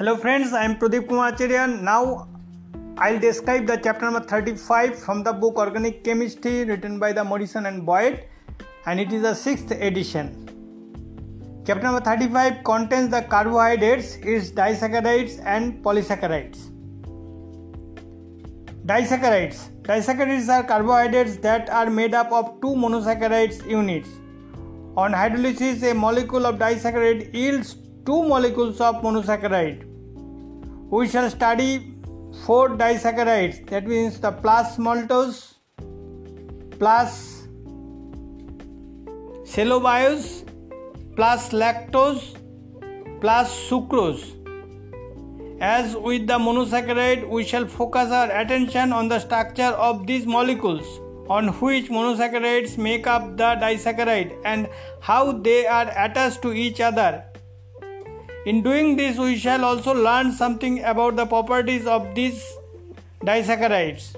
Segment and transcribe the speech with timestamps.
[0.00, 1.36] Hello friends, I am Pradeep Kumar.
[1.82, 2.26] Now
[2.96, 7.66] I'll describe the chapter number 35 from the book Organic Chemistry written by the Morrison
[7.66, 8.24] and Boyd
[8.86, 10.48] and it is the 6th edition.
[11.66, 16.70] Chapter number 35 contains the carbohydrates, its disaccharides and polysaccharides.
[18.86, 19.68] Disaccharides.
[19.82, 24.08] Disaccharides are carbohydrates that are made up of two monosaccharides units.
[24.96, 27.76] On hydrolysis, a molecule of disaccharide yields
[28.06, 29.89] two molecules of monosaccharide
[30.90, 31.94] we shall study
[32.44, 33.68] four disaccharides?
[33.70, 35.54] That means the plus maltose
[36.78, 37.46] plus
[39.44, 40.44] cellobiose
[41.14, 42.34] plus lactose
[43.20, 44.36] plus sucrose.
[45.60, 50.86] As with the monosaccharide we shall focus our attention on the structure of these molecules
[51.28, 54.68] on which monosaccharides make up the disaccharide and
[55.00, 57.24] how they are attached to each other
[58.46, 62.42] in doing this, we shall also learn something about the properties of these
[63.22, 64.16] disaccharides.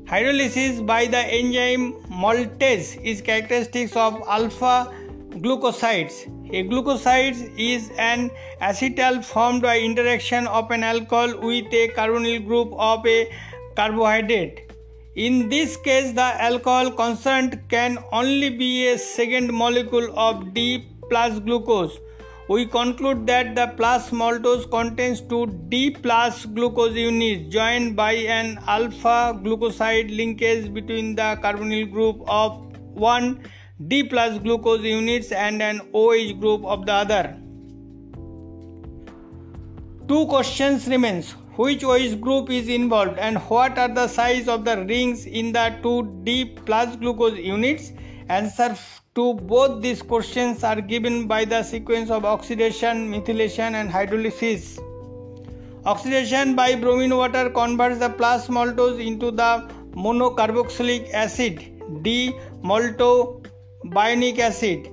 [0.07, 4.93] Hydrolysis by the enzyme maltase is characteristics of alpha
[5.43, 6.27] glucosides.
[6.53, 8.31] A glucoside is an
[8.61, 13.31] acetal formed by interaction of an alcohol with a carbonyl group of a
[13.77, 14.73] carbohydrate.
[15.15, 21.38] In this case, the alcohol concerned can only be a second molecule of D plus
[21.38, 21.99] glucose.
[22.49, 28.61] We conclude that the plus maltose contains two D plus glucose units joined by an
[28.67, 32.62] alpha glucoside linkage between the carbonyl group of
[32.94, 33.41] one
[33.84, 37.37] D plus glucose units and an OH group of the other.
[40.08, 41.34] Two questions remains.
[41.56, 45.75] which OH group is involved and what are the size of the rings in the
[45.82, 47.93] 2D plus glucose units?
[48.28, 48.76] Answer
[49.14, 54.78] to both these questions are given by the sequence of oxidation, methylation and hydrolysis.
[55.87, 61.73] Oxidation by bromine water converts the plus maltose into the monocarboxylic acid
[63.91, 64.88] D-maltobionic acid.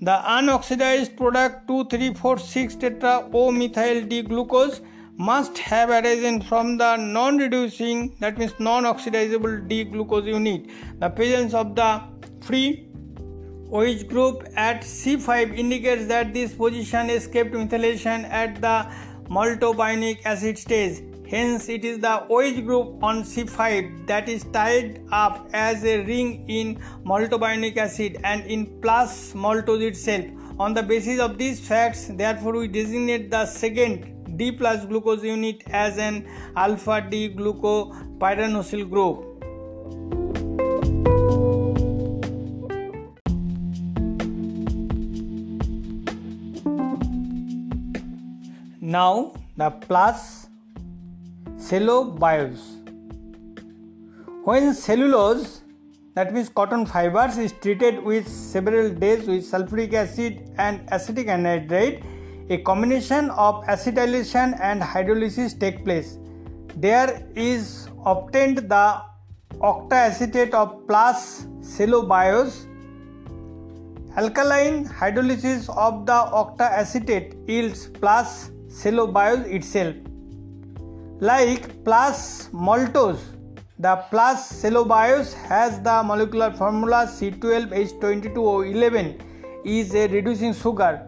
[0.00, 4.80] The unoxidized product 2346 tetra O methyl D glucose
[5.18, 10.70] must have arisen from the non reducing, that means non oxidizable D glucose unit.
[11.00, 12.02] The presence of the
[12.40, 12.88] free
[13.70, 18.90] OH group at C5 indicates that this position escaped methylation at the
[19.28, 21.02] maltobionic acid stage.
[21.34, 26.48] Hence, it is the OH group on C5 that is tied up as a ring
[26.48, 30.26] in maltobionic acid and in plus maltose itself.
[30.60, 35.64] On the basis of these facts, therefore, we designate the second D plus glucose unit
[35.70, 39.34] as an alpha D glucopyranosyl group.
[48.80, 50.43] Now, the plus
[51.66, 52.64] cellobiose.
[54.44, 55.62] When cellulose,
[56.14, 62.04] that means cotton fibers, is treated with several days with sulfuric acid and acetic anhydride,
[62.50, 66.18] a combination of acetylation and hydrolysis take place.
[66.76, 69.00] There is obtained the
[69.54, 72.66] octaacetate of plus cellobiose.
[74.16, 79.94] Alkaline hydrolysis of the octaacetate yields plus cellobiose itself.
[81.20, 83.20] Like plus maltose,
[83.78, 89.20] the plus cellobiose has the molecular formula C12H22O11
[89.64, 91.06] is a reducing sugar,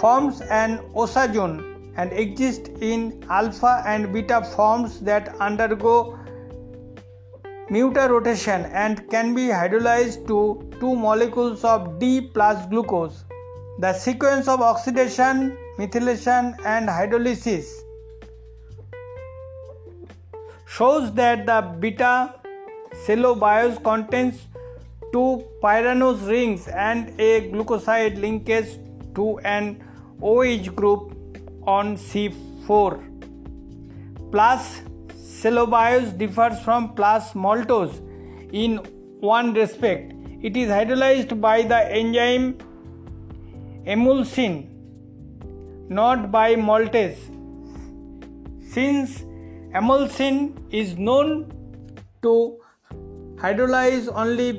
[0.00, 6.18] forms an osazone and exists in alpha and beta forms that undergo
[7.70, 13.22] rotation and can be hydrolyzed to two molecules of D plus glucose.
[13.78, 17.83] The sequence of oxidation, methylation and hydrolysis
[20.76, 22.34] shows that the beta
[23.06, 24.46] cellobiose contains
[25.12, 28.78] two pyranose rings and a glucoside linkage
[29.14, 29.66] to an
[30.20, 31.02] OH group
[31.76, 33.10] on C4.
[34.34, 34.68] plus
[35.40, 37.98] cellobiose differs from plus maltose
[38.62, 38.78] in
[39.20, 40.12] one respect.
[40.48, 42.48] It is hydrolyzed by the enzyme
[43.94, 44.56] emulsin,
[46.00, 47.22] not by maltase.
[48.72, 49.22] Since
[49.74, 50.36] emulsin
[50.70, 51.30] is known
[52.22, 52.58] to
[53.36, 54.52] hydrolyze only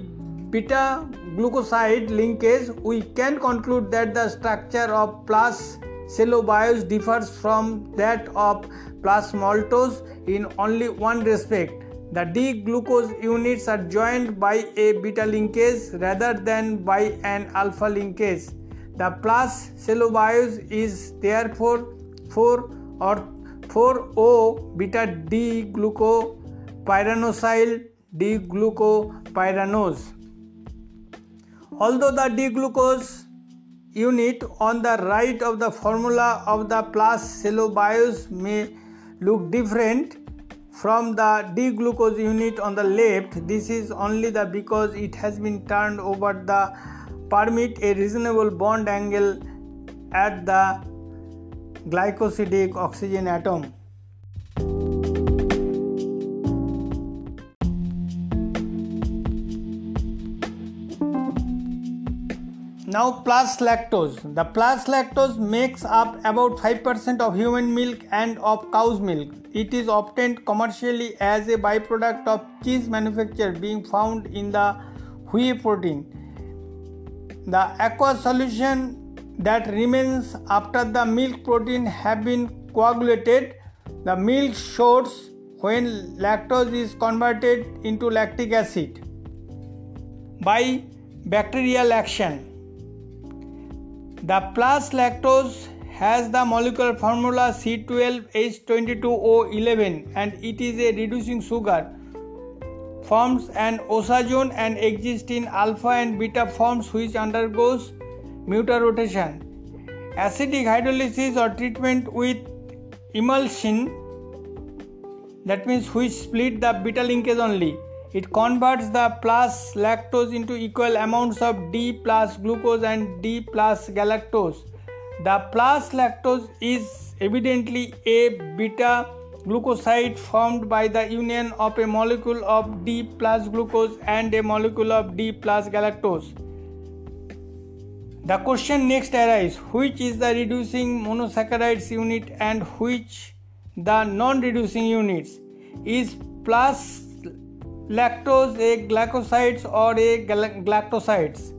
[0.49, 1.07] beta
[1.37, 8.67] glucoside linkage, we can conclude that the structure of plus cellobiose differs from that of
[9.01, 11.73] plus maltose in only one respect.
[12.11, 17.85] The D glucose units are joined by a beta linkage rather than by an alpha
[17.85, 18.47] linkage.
[18.97, 21.95] The plus cellobiose is therefore
[22.29, 22.69] 4
[22.99, 23.34] or
[23.75, 27.83] 4O beta D glucopyranosyl
[28.15, 30.13] D glucopyranose.
[31.77, 33.25] Although the D glucose
[33.91, 38.69] unit on the right of the formula of the plus cellobiose may
[39.21, 40.17] look different
[40.71, 45.65] from the D-glucose unit on the left this is only the because it has been
[45.65, 46.75] turned over the
[47.29, 49.39] permit a reasonable bond angle
[50.11, 50.83] at the
[51.89, 53.73] glycosidic oxygen atom
[62.95, 64.33] Now, plus lactose.
[64.35, 69.33] The plus lactose makes up about 5% of human milk and of cow's milk.
[69.51, 74.77] It is obtained commercially as a byproduct of cheese manufacture being found in the
[75.33, 76.05] whey protein.
[77.47, 79.04] The aqueous solution
[79.39, 83.55] that remains after the milk protein have been coagulated.
[84.03, 89.01] The milk shorts when lactose is converted into lactic acid
[90.41, 90.83] by
[91.25, 92.51] bacterial action.
[94.23, 101.91] The plus lactose has the molecular formula C12H22O11 and it is a reducing sugar.
[103.03, 107.93] Forms an osazone and exists in alpha and beta forms which undergoes
[108.47, 109.41] mutarotation.
[110.15, 112.37] Acidic hydrolysis or treatment with
[113.13, 113.91] emulsin
[115.45, 117.77] that means which split the beta linkage only
[118.19, 123.89] it converts the plus lactose into equal amounts of D plus glucose and D plus
[123.89, 124.55] galactose.
[125.25, 129.07] The plus lactose is evidently a beta
[129.43, 134.93] glucoside formed by the union of a molecule of D plus glucose and a molecule
[134.93, 136.31] of D plus galactose.
[138.25, 143.35] The question next arises which is the reducing monosaccharides unit and which
[143.77, 145.37] the non reducing units?
[145.83, 147.01] Is plus
[147.87, 151.53] lactose a glycosides or a galactosides.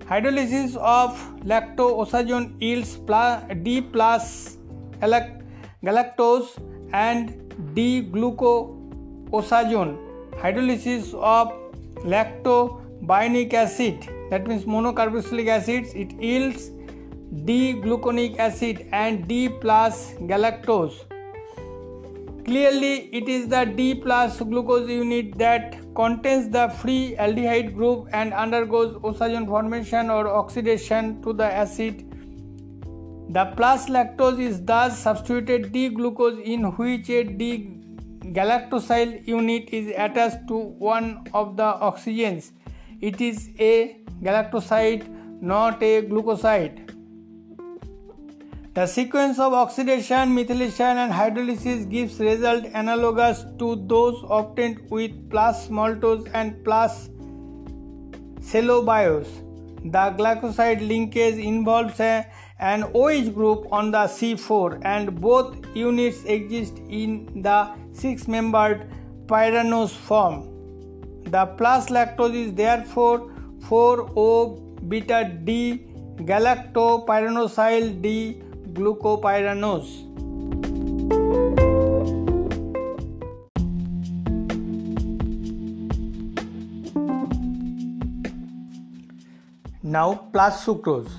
[0.00, 1.16] Hydrolysis of
[1.52, 2.98] lactosazone yields
[3.62, 4.58] D plus
[5.82, 6.58] galactose
[6.92, 9.96] and D glucosazone.
[10.42, 11.52] Hydrolysis of
[13.06, 16.70] lactobionic acid that means monocarboxylic acids it yields
[17.44, 21.04] D gluconic acid and D plus galactose
[22.46, 28.32] Clearly, it is the D plus glucose unit that contains the free aldehyde group and
[28.32, 32.04] undergoes osazone formation or oxidation to the acid.
[33.30, 37.80] The plus lactose is thus substituted D glucose in which a D
[38.26, 42.52] galactosyl unit is attached to one of the oxygens.
[43.08, 45.02] It is a galactoside,
[45.40, 46.78] not a glucoside.
[48.74, 55.68] The sequence of oxidation, methylation and hydrolysis gives result analogous to those obtained with plus
[55.68, 57.08] maltose and plus
[58.40, 59.30] cellobiose.
[59.92, 62.26] The glycoside linkage involves a,
[62.58, 68.90] an OH group on the C4 and both units exist in the six-membered
[69.28, 70.55] pyranose form.
[71.26, 73.30] The plus lactose is therefore
[73.68, 75.86] 4O beta D
[76.18, 78.42] galactopyranosyl D
[78.72, 80.04] glucopyranose.
[89.82, 91.10] Now, plus sucrose.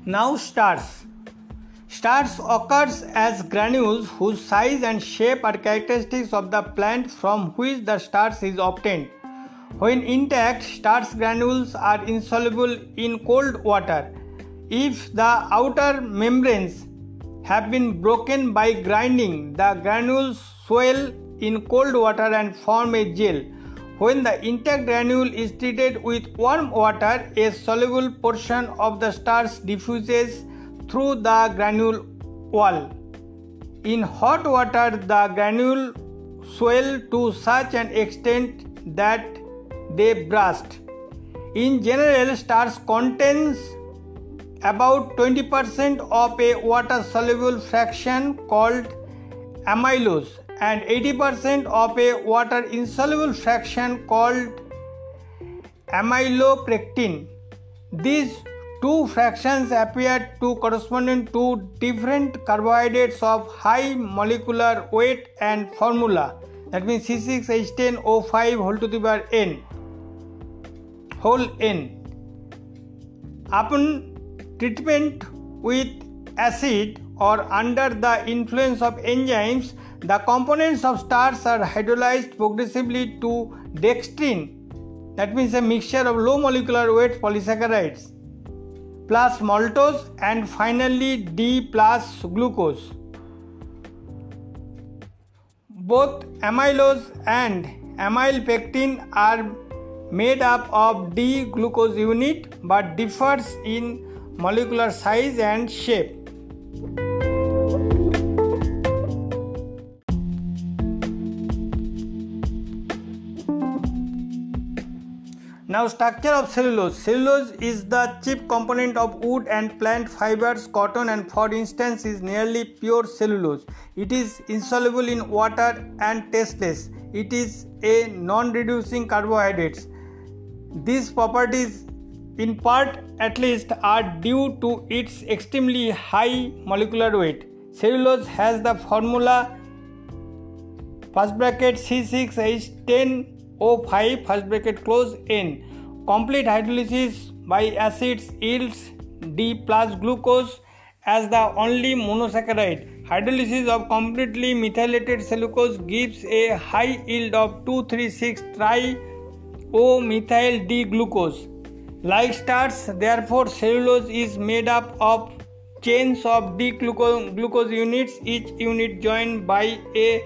[0.06, 0.82] Now starch.
[2.02, 7.86] Starch occurs as granules whose size and shape are characteristics of the plant from which
[7.86, 9.08] the starch is obtained.
[9.78, 14.12] When intact, starch granules are insoluble in cold water.
[14.72, 16.88] If the outer membranes
[17.44, 23.44] have been broken by grinding, the granules swell in cold water and form a gel.
[24.00, 29.64] When the intact granule is treated with warm water, a soluble portion of the starch
[29.66, 30.46] diffuses
[30.92, 32.06] through the granule
[32.52, 32.80] wall.
[33.84, 35.94] In hot water, the granule
[36.58, 39.26] swell to such an extent that
[39.96, 40.80] they burst.
[41.56, 43.58] In general, starch contains
[44.64, 48.86] about 20% of a water soluble fraction called
[49.66, 54.62] amylose and 80% of a water insoluble fraction called
[55.88, 57.28] amylopectin.
[57.92, 58.38] These
[58.82, 66.36] two fractions appear to correspond to different carbohydrates of high molecular weight and formula.
[66.70, 69.63] That means C6H10O5 whole to the power n.
[71.20, 71.98] Whole n.
[73.52, 74.17] Upon
[74.58, 75.26] treatment
[75.62, 75.89] with
[76.38, 83.56] acid or under the influence of enzymes, the components of starch are hydrolyzed progressively to
[83.76, 84.62] dextrin,
[85.15, 88.12] that means a mixture of low molecular weight polysaccharides,
[89.12, 92.84] plus maltose, and finally D plus glucose.
[95.69, 97.65] Both amylose and
[97.97, 99.43] amylopectin are
[100.13, 103.86] made up of D glucose unit but differs in
[104.38, 106.21] molecular size and shape.
[115.72, 116.98] Now structure of cellulose.
[116.98, 122.22] Cellulose is the chief component of wood and plant fibers, cotton and for instance is
[122.22, 123.66] nearly pure cellulose.
[123.96, 126.90] It is insoluble in water and tasteless.
[127.14, 129.88] It is a non-reducing carbohydrates.
[130.84, 131.86] These properties,
[132.38, 137.48] in part at least, are due to its extremely high molecular weight.
[137.72, 139.58] Cellulose has the formula
[141.14, 141.80] first bracket
[143.62, 146.04] C6H10O5 first bracket close N.
[146.08, 148.91] Complete hydrolysis by acids yields
[149.36, 150.60] D plus glucose
[151.06, 153.06] as the only monosaccharide.
[153.06, 158.97] Hydrolysis of completely methylated cellulose gives a high yield of 236 tri
[159.74, 161.47] O-methyl D-glucose.
[162.04, 165.32] Like starch, therefore, cellulose is made up of
[165.82, 170.21] chains of D-glucose units, each unit joined by a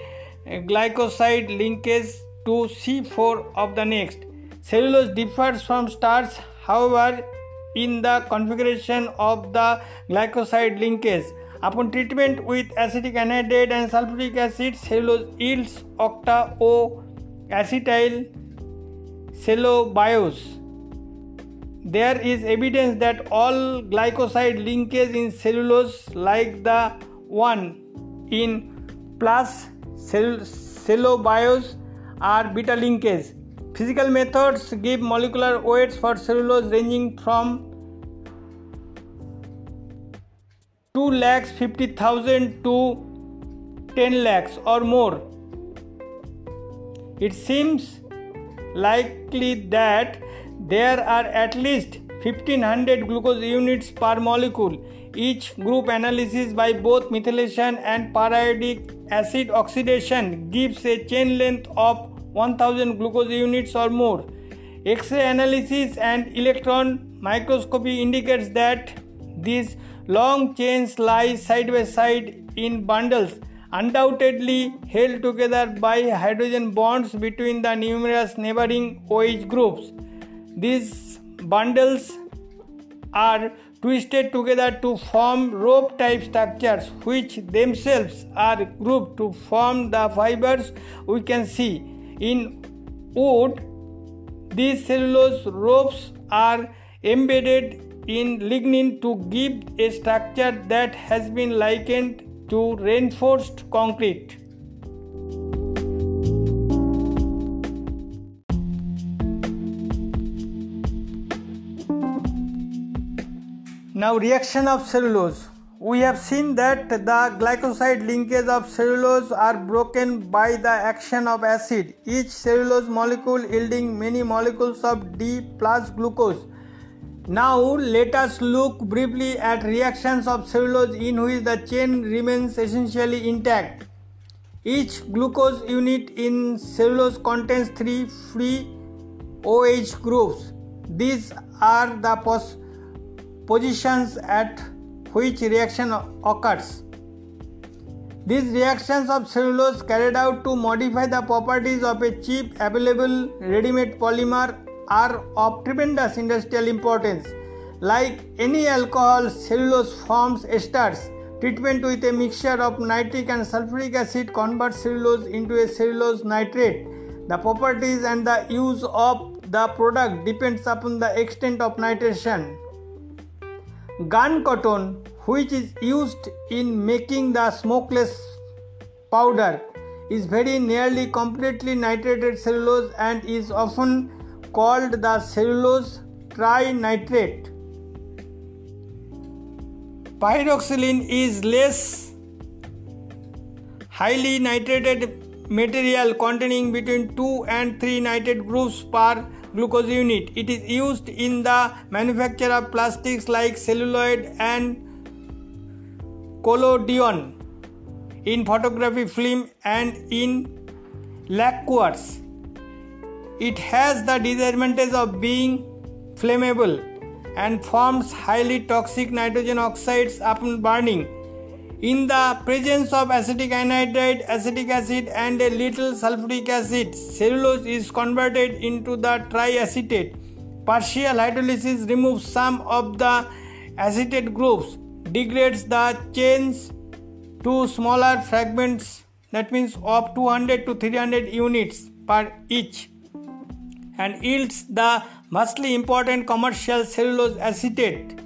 [0.48, 2.08] glycoside linkage
[2.46, 4.20] to C4 of the next.
[4.62, 7.24] Cellulose differs from starch, however,
[7.76, 11.26] in the configuration of the glycoside linkage.
[11.62, 17.04] Upon treatment with acetic anhydride and sulfuric acid, cellulose yields octa O
[17.50, 18.28] acetyl
[19.32, 20.62] cellobiose.
[21.84, 26.94] There is evidence that all glycoside linkage in cellulose, like the
[27.28, 27.82] one
[28.32, 31.76] in plus cellobiose,
[32.22, 33.34] are beta linkage.
[33.76, 37.72] Physical methods give molecular weights for cellulose ranging from
[40.94, 45.22] 2 lakhs 50,000 to 10 lakhs or more.
[47.20, 48.00] It seems
[48.74, 50.22] likely that
[50.68, 54.78] there are at least 1500 glucose units per molecule.
[55.16, 62.12] Each group analysis by both methylation and periodic acid oxidation gives a chain length of
[62.34, 64.26] 1000 glucose units or more.
[64.86, 69.02] X-ray analysis and electron microscopy indicates that
[69.38, 73.32] these long chains lie side by side in bundles
[73.72, 79.92] undoubtedly held together by hydrogen bonds between the numerous neighboring OH groups.
[80.58, 82.12] These bundles
[83.14, 83.52] are
[83.86, 90.72] twisted together to form rope type structures which themselves are grouped to form the fibers
[91.06, 91.74] we can see
[92.30, 92.40] in
[93.18, 93.60] wood
[94.60, 96.68] these cellulose ropes are
[97.04, 97.76] embedded
[98.08, 99.54] in lignin to give
[99.88, 104.38] a structure that has been likened to reinforced concrete.
[113.96, 115.48] Now, reaction of cellulose.
[115.80, 121.44] We have seen that the glycoside linkage of cellulose are broken by the action of
[121.44, 126.46] acid, each cellulose molecule yielding many molecules of D plus glucose
[127.28, 133.28] now let us look briefly at reactions of cellulose in which the chain remains essentially
[133.28, 133.86] intact.
[134.64, 138.68] Each glucose unit in cellulose contains three free
[139.44, 140.54] OH groups.
[140.88, 142.58] These are the pos-
[143.48, 144.60] positions at
[145.12, 146.84] which reaction occurs.
[148.26, 154.00] These reactions of cellulose carried out to modify the properties of a cheap available ready-made
[154.00, 157.28] polymer are of tremendous industrial importance.
[157.82, 161.12] Like any alcohol, cellulose forms esters.
[161.40, 166.88] Treatment with a mixture of nitric and sulfuric acid converts cellulose into a cellulose nitrate.
[167.28, 172.58] The properties and the use of the product depends upon the extent of nitration.
[174.10, 178.22] Gun cotton, which is used in making the smokeless
[179.10, 179.62] powder,
[180.10, 184.12] is very nearly completely nitrated cellulose and is often
[184.52, 187.50] called the cellulose trinitrate.
[190.20, 192.12] Pyroxylin is less
[193.88, 200.32] highly nitrated material containing between 2 and 3 nitrate groups per glucose unit.
[200.36, 204.82] It is used in the manufacture of plastics like celluloid and
[206.44, 207.34] collodion,
[208.26, 210.68] in photography film, and in
[211.28, 212.20] lacquers.
[213.40, 215.64] It has the disadvantage of being
[216.16, 216.80] flammable
[217.36, 221.08] and forms highly toxic nitrogen oxides upon burning.
[221.82, 227.92] In the presence of acetic anhydride, acetic acid, and a little sulfuric acid, cellulose is
[227.92, 230.16] converted into the triacetate.
[230.66, 233.28] Partial hydrolysis removes some of the
[233.78, 234.78] acetate groups,
[235.12, 236.72] degrades the chains
[237.44, 242.90] to smaller fragments, that means of 200 to 300 units per each
[243.98, 248.20] and yields the mostly important commercial cellulose acetate,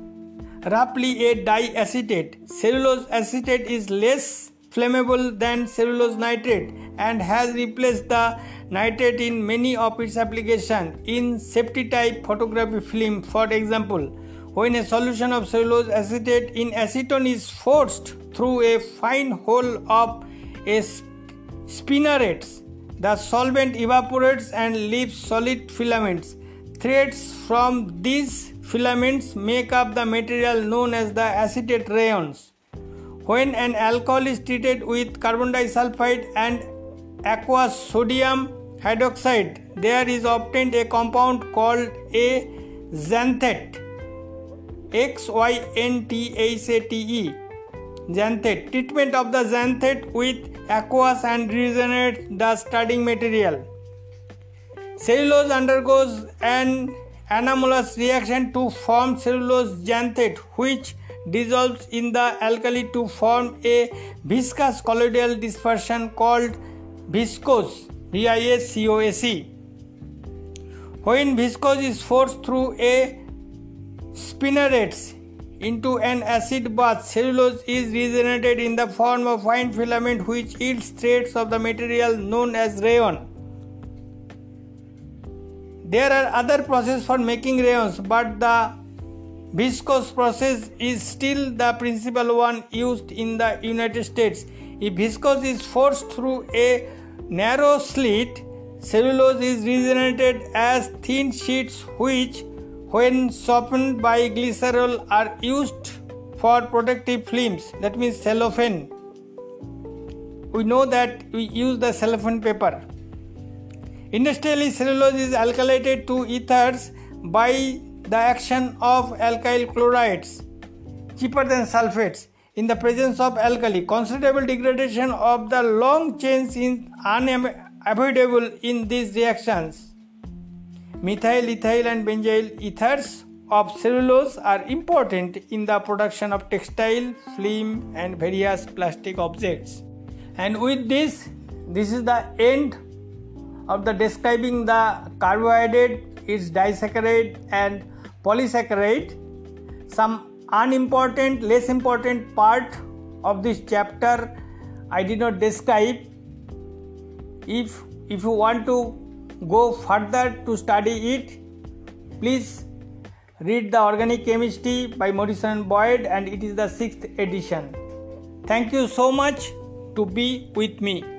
[0.66, 2.50] roughly a diacetate.
[2.50, 9.76] Cellulose acetate is less flammable than cellulose nitrate and has replaced the nitrate in many
[9.76, 14.06] of its applications in safety type photography film for example
[14.54, 20.24] when a solution of cellulose acetate in acetone is forced through a fine hole of
[20.68, 20.84] a
[21.66, 22.62] spinnerets
[23.00, 26.36] the solvent evaporates and leaves solid filaments.
[26.80, 32.52] Threads from these filaments make up the material known as the acetate rayons.
[33.26, 36.64] When an alcohol is treated with carbon disulfide and
[37.26, 38.48] aqueous sodium
[38.84, 42.48] hydroxide, there is obtained a compound called a
[42.94, 43.82] xanthate.
[44.94, 47.34] X Y N T H A T E.
[48.20, 48.72] Xanthate.
[48.72, 50.38] Treatment of the xanthate with
[50.70, 53.64] aqueous and regenerate the starting material.
[54.98, 56.96] Cellulose undergoes an
[57.30, 60.96] anomalous reaction to form cellulose xanthate which
[61.30, 63.92] dissolves in the alkali to form a
[64.24, 66.58] viscous colloidal dispersion called
[67.12, 69.44] viscose V-I-S-C-O-S-E.
[71.04, 73.24] When viscose is forced through a
[74.14, 75.14] spinnerets
[75.60, 80.90] into an acid bath, cellulose is regenerated in the form of fine filament which yields
[80.90, 83.29] threads of the material known as rayon.
[85.92, 88.74] There are other processes for making rayons, but the
[89.56, 94.46] viscose process is still the principal one used in the United States.
[94.80, 96.88] If viscose is forced through a
[97.28, 98.44] narrow slit,
[98.80, 102.44] cellulose is regenerated as thin sheets which
[102.92, 105.92] when softened by glycerol are used
[106.38, 108.80] for protective films that means cellophane
[110.54, 112.82] we know that we use the cellophane paper
[114.12, 116.92] industrially cellulose is alkylated to ethers
[117.32, 117.52] by
[118.04, 120.44] the action of alkyl chlorides
[121.18, 126.80] cheaper than sulfates in the presence of alkali considerable degradation of the long chains is
[127.06, 129.90] unavoidable in these reactions
[131.02, 137.94] Methyl, ethyl, and benzyl ethers of cellulose are important in the production of textile, film,
[137.96, 139.82] and various plastic objects.
[140.36, 141.30] And with this,
[141.70, 142.78] this is the end
[143.70, 144.82] of the describing the
[145.20, 147.84] carbohydrate, its disaccharide and
[148.26, 149.16] polysaccharide.
[149.92, 152.78] Some unimportant, less important part
[153.24, 154.36] of this chapter
[154.92, 155.98] I did not describe.
[157.48, 158.78] If if you want to
[159.48, 161.40] go further to study it,
[162.20, 162.66] please
[163.40, 167.70] read the Organic Chemistry by Morrison Boyd and it is the sixth edition.
[168.48, 169.52] Thank you so much
[169.96, 171.19] to be with me.